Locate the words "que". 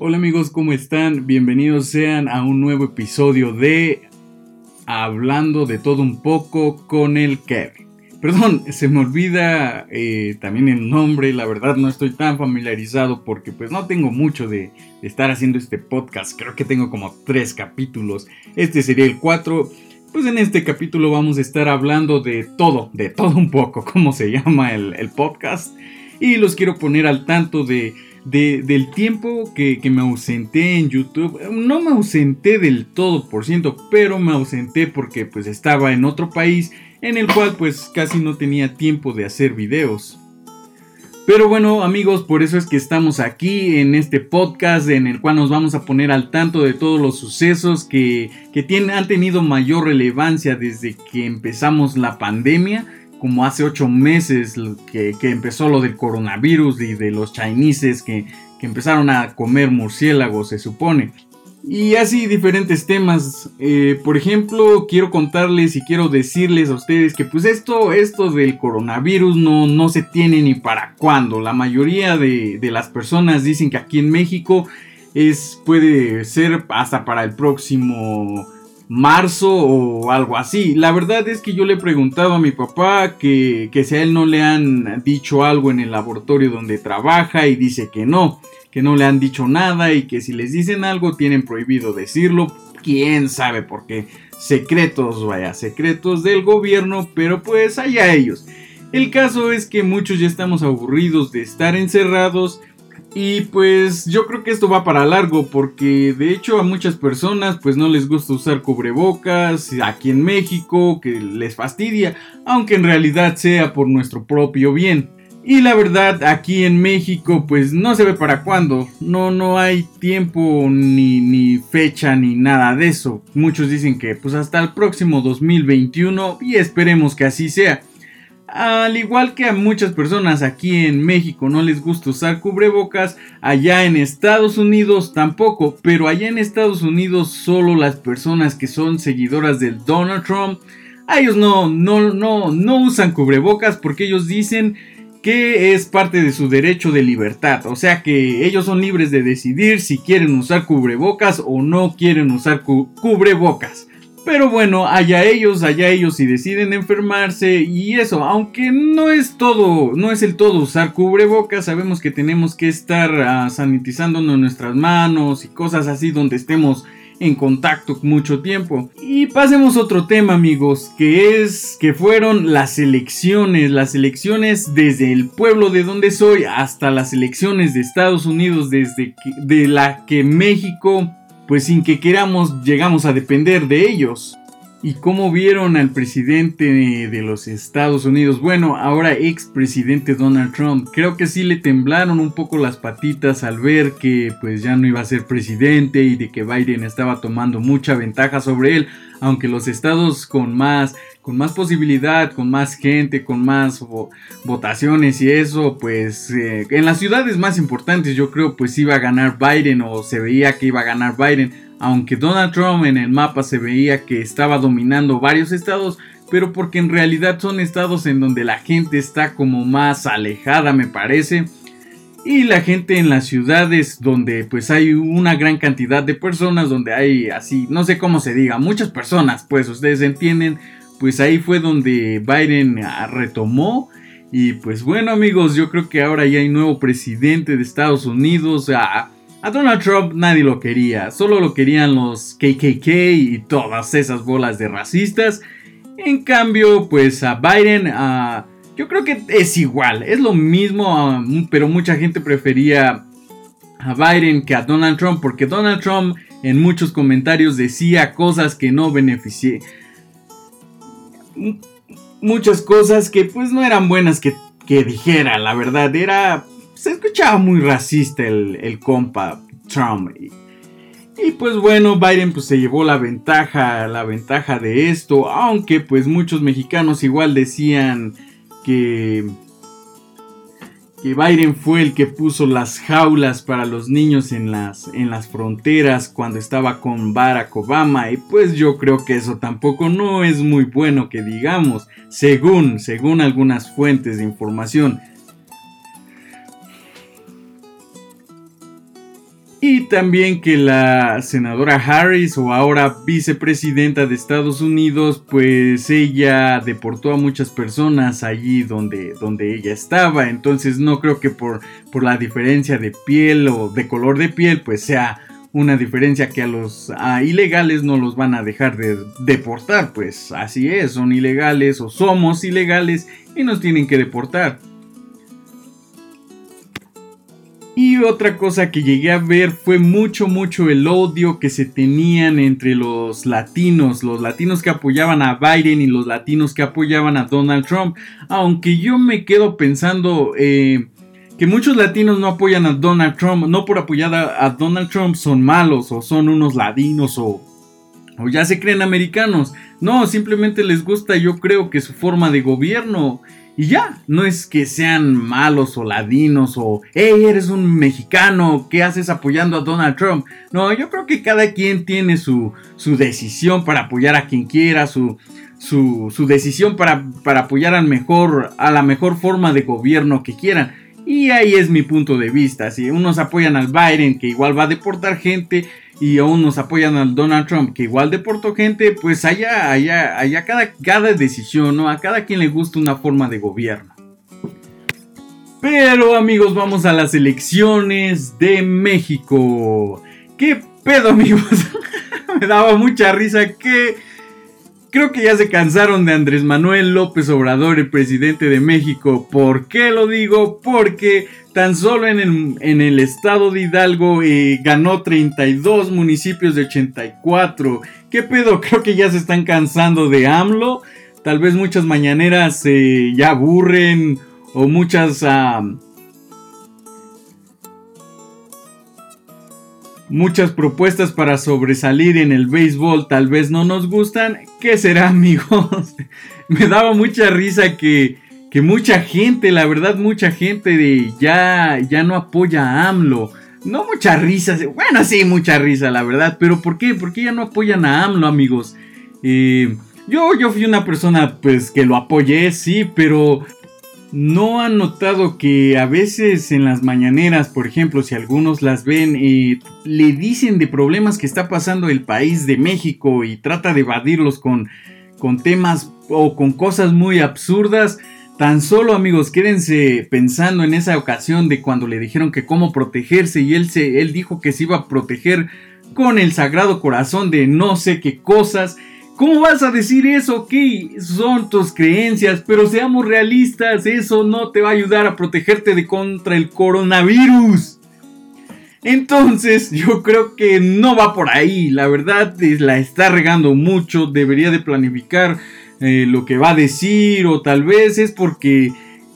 16.54-16.64, 29.54-29.80, 42.66-42.76, 47.84-48.30, 48.52-48.62, 51.12-51.26, 54.90-55.14, 58.02-58.26, 67.14-67.24, 73.70-73.76, 81.40-81.54, 83.18-83.68, 83.70-83.84, 87.92-88.06, 88.70-88.82, 90.02-90.20, 99.66-99.82, 104.44-104.52, 111.00-111.20, 123.98-124.14, 127.16-127.24, 129.34-129.44, 138.54-138.66, 145.22-145.74, 148.02-148.46, 161.98-162.10, 162.54-162.68, 170.98-171.42, 171.80-171.94, 180.04-180.22, 181.82-181.98, 191.16-191.26, 193.94-194.32, 196.30-196.44, 210.56-210.64, 214.06-214.22, 235.88-236.02, 249.04-249.22, 254.44-254.54, 258.54-258.70, 263.10-263.24, 264.20-264.34, 278.64-279.28, 281.02-281.14, 281.94-282.06, 289.04-289.14, 291.08-291.22, 300.40-300.56, 311.18-311.30, 316.28-316.42, 323.88-323.98, 328.72-328.82, 331.38-331.48, 334.62-334.70, 336.54-336.62, 341.38-341.46, 351.70-351.80, 354.46-354.66, 361.06-361.22, 370.22-370.36, 374.18-374.26, 377.72-377.84, 393.54-393.96, 395.12-395.22, 408.82-408.96, 427.76-428.16, 428.50-428.62, 441.70-441.84, 445.36-445.76, 451.18-451.26, 462.32-462.46, 464.40-464.52, 480.36-480.60, 486.24-486.38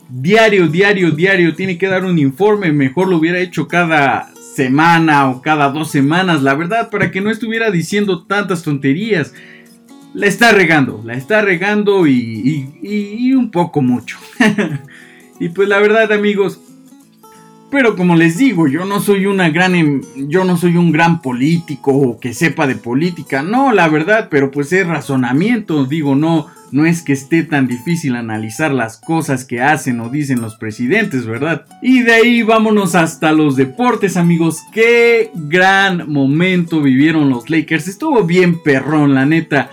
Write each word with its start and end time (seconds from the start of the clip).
diario, 0.09 0.67
diario, 0.67 1.11
diario 1.11 1.55
tiene 1.55 1.77
que 1.77 1.87
dar 1.87 2.03
un 2.03 2.19
informe. 2.19 2.73
Mejor 2.73 3.07
lo 3.07 3.15
hubiera 3.15 3.39
hecho 3.39 3.69
cada 3.69 4.33
semana 4.53 5.29
o 5.29 5.41
cada 5.41 5.69
dos 5.69 5.89
semanas. 5.91 6.43
La 6.43 6.55
verdad, 6.55 6.89
para 6.89 7.09
que 7.09 7.21
no 7.21 7.31
estuviera 7.31 7.71
diciendo 7.71 8.25
tantas 8.25 8.63
tonterías 8.63 9.33
la 10.13 10.27
está 10.27 10.51
regando, 10.51 11.01
la 11.03 11.13
está 11.13 11.41
regando 11.41 12.07
y, 12.07 13.33
un 13.35 13.49
poco 13.51 13.81
mucho. 13.81 14.17
y 15.39 15.49
pues 15.49 15.67
la 15.67 15.79
verdad 15.79 16.11
amigos, 16.11 16.59
pero 17.71 17.95
como 17.95 18.15
les 18.15 18.37
digo, 18.37 18.67
yo 18.67 18.85
no 18.85 18.99
soy 18.99 19.25
una 19.25 19.49
gran 19.49 19.75
em, 19.75 20.01
yo 20.15 20.43
no 20.43 20.57
soy 20.57 20.77
un 20.77 20.91
gran 20.91 21.21
político 21.21 21.91
o 21.91 22.19
que 22.19 22.33
sepa 22.33 22.67
de 22.67 22.75
política, 22.75 23.41
no, 23.41 23.71
la 23.71 23.87
verdad, 23.87 24.27
pero 24.29 24.51
pues 24.51 24.71
es 24.73 24.85
razonamiento, 24.85 25.85
digo, 25.85 26.15
no 26.15 26.47
no 26.73 26.87
es 26.87 27.03
que 27.03 27.13
esté 27.13 27.43
tan 27.43 27.67
difícil 27.67 28.15
analizar 28.15 28.71
las 28.71 28.97
cosas 28.97 29.45
que 29.45 29.61
hacen 29.61 29.99
o 29.99 30.09
dicen 30.09 30.41
los 30.41 30.55
presidentes, 30.55 31.27
¿verdad? 31.27 31.67
Y 31.83 32.01
de 32.01 32.13
ahí 32.13 32.41
vámonos 32.41 32.95
hasta 32.95 33.31
los 33.31 33.55
deportes, 33.55 34.17
amigos. 34.17 34.63
Qué 34.73 35.29
gran 35.35 36.11
momento 36.11 36.81
vivieron 36.81 37.29
los 37.29 37.47
Lakers. 37.47 37.87
Estuvo 37.87 38.23
bien 38.23 38.63
perrón, 38.63 39.13
la 39.13 39.27
neta. 39.27 39.69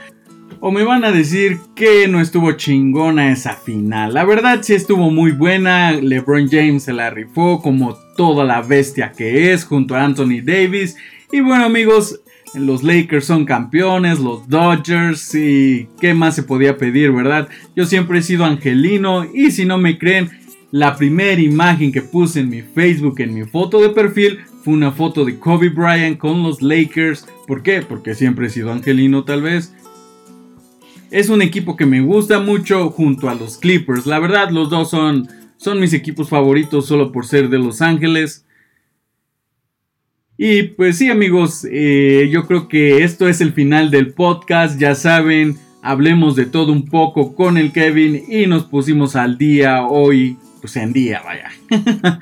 O 0.63 0.71
me 0.71 0.85
van 0.85 1.05
a 1.05 1.11
decir 1.11 1.59
que 1.75 2.07
no 2.07 2.21
estuvo 2.21 2.53
chingona 2.53 3.33
esa 3.33 3.55
final. 3.55 4.13
La 4.13 4.27
verdad 4.27 4.61
sí 4.61 4.75
estuvo 4.75 5.11
muy 5.11 5.33
buena. 5.33 5.93
LeBron 5.93 6.51
James 6.51 6.83
se 6.83 6.93
la 6.93 7.09
rifó 7.09 7.63
como 7.63 7.97
toda 8.15 8.45
la 8.45 8.61
bestia 8.61 9.13
que 9.13 9.55
es 9.55 9.65
junto 9.65 9.95
a 9.95 10.05
Anthony 10.05 10.43
Davis. 10.45 10.97
Y 11.33 11.41
bueno 11.41 11.65
amigos, 11.65 12.21
los 12.53 12.83
Lakers 12.83 13.25
son 13.25 13.47
campeones, 13.47 14.19
los 14.19 14.51
Dodgers 14.51 15.35
y 15.35 15.89
qué 15.99 16.13
más 16.13 16.35
se 16.35 16.43
podía 16.43 16.77
pedir, 16.77 17.11
¿verdad? 17.11 17.49
Yo 17.75 17.87
siempre 17.87 18.19
he 18.19 18.23
sido 18.23 18.45
angelino 18.45 19.25
y 19.33 19.53
si 19.53 19.65
no 19.65 19.79
me 19.79 19.97
creen, 19.97 20.29
la 20.73 20.95
primera 20.95 21.41
imagen 21.41 21.91
que 21.91 22.03
puse 22.03 22.41
en 22.41 22.51
mi 22.51 22.61
Facebook, 22.61 23.19
en 23.21 23.33
mi 23.33 23.45
foto 23.45 23.81
de 23.81 23.89
perfil, 23.89 24.41
fue 24.63 24.75
una 24.75 24.93
foto 24.93 25.25
de 25.25 25.39
Kobe 25.39 25.71
Bryant 25.71 26.19
con 26.19 26.43
los 26.43 26.61
Lakers. 26.61 27.27
¿Por 27.47 27.63
qué? 27.63 27.81
Porque 27.81 28.15
siempre 28.15 28.49
he 28.49 28.51
sido 28.51 28.71
angelino 28.71 29.25
tal 29.25 29.41
vez. 29.41 29.75
Es 31.11 31.29
un 31.29 31.43
equipo 31.43 31.77
que 31.77 31.87
me 31.87 32.01
gusta 32.01 32.39
mucho 32.39 32.91
junto 32.91 33.29
a 33.29 33.35
los 33.35 33.59
Clippers. 33.59 34.07
La 34.07 34.21
verdad, 34.21 34.51
los 34.51 34.71
dos 34.71 34.91
son, 34.91 35.29
son 35.57 35.81
mis 35.81 35.93
equipos 35.93 36.29
favoritos 36.29 36.87
solo 36.87 37.11
por 37.11 37.27
ser 37.27 37.49
de 37.49 37.59
Los 37.59 37.83
Ángeles. 37.83 38.47
Y 40.39 40.63
pues 40.63 40.99
sí 40.99 41.11
amigos, 41.11 41.67
eh, 41.69 42.29
yo 42.31 42.47
creo 42.47 42.69
que 42.69 43.03
esto 43.03 43.29
es 43.29 43.41
el 43.41 43.53
final 43.53 43.91
del 43.91 44.13
podcast. 44.13 44.79
Ya 44.79 44.95
saben, 44.95 45.59
hablemos 45.83 46.37
de 46.37 46.47
todo 46.47 46.71
un 46.71 46.87
poco 46.87 47.35
con 47.35 47.59
el 47.59 47.73
Kevin 47.73 48.23
y 48.29 48.47
nos 48.47 48.65
pusimos 48.65 49.17
al 49.17 49.37
día 49.37 49.83
hoy, 49.83 50.37
pues 50.61 50.77
en 50.77 50.93
día, 50.93 51.23
vaya. 51.25 51.51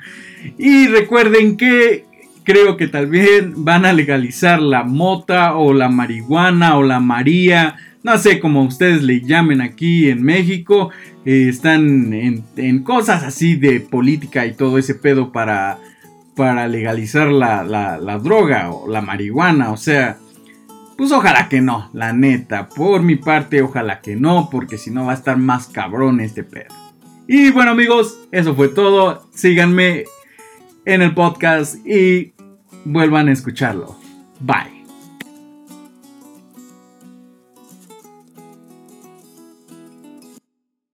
y 0.57 0.87
recuerden 0.87 1.57
que 1.57 2.05
creo 2.43 2.75
que 2.75 2.87
vez 2.87 3.43
van 3.55 3.85
a 3.85 3.93
legalizar 3.93 4.59
la 4.59 4.83
mota 4.83 5.55
o 5.55 5.73
la 5.75 5.89
marihuana 5.89 6.75
o 6.75 6.81
la 6.81 6.99
maría 6.99 7.75
no 8.03 8.17
sé 8.17 8.39
cómo 8.39 8.63
ustedes 8.63 9.03
le 9.03 9.21
llamen 9.21 9.61
aquí 9.61 10.09
en 10.09 10.23
México, 10.23 10.89
eh, 11.25 11.47
están 11.49 12.13
en, 12.13 12.83
cosas 12.83 13.23
así 13.23 13.55
de 13.55 13.79
política 13.79 14.45
y 14.45 14.53
todo 14.53 14.77
ese 14.77 14.95
pedo 14.95 15.31
para, 15.31 15.79
para 16.35 16.67
legalizar 16.67 17.27
la, 17.27 17.63
la 17.63 18.17
droga 18.19 18.71
o 18.71 18.87
la 18.87 19.01
marihuana. 19.01 19.71
O 19.71 19.77
sea, 19.77 20.17
pues 20.99 21.13
ojalá 21.13 21.47
que 21.47 21.61
no, 21.61 21.89
la 21.93 22.11
neta. 22.11 22.67
Por 22.67 23.01
mi 23.03 23.15
parte, 23.15 23.61
ojalá 23.61 24.01
que 24.01 24.17
no, 24.17 24.49
porque 24.51 24.77
si 24.77 24.91
no 24.91 25.05
va 25.05 25.13
a 25.13 25.15
estar 25.15 25.37
más 25.37 25.67
cabrón 25.67 26.19
este 26.19 26.43
pedo. 26.43 26.75
Y 27.25 27.51
bueno 27.51 27.71
amigos, 27.71 28.19
eso 28.33 28.53
fue 28.53 28.67
todo. 28.67 29.25
Síganme 29.33 30.03
en 30.83 31.01
el 31.01 31.13
podcast 31.13 31.75
y 31.87 32.33
vuelvan 32.83 33.29
a 33.29 33.31
escucharlo. 33.31 33.95
Bye. 34.41 34.78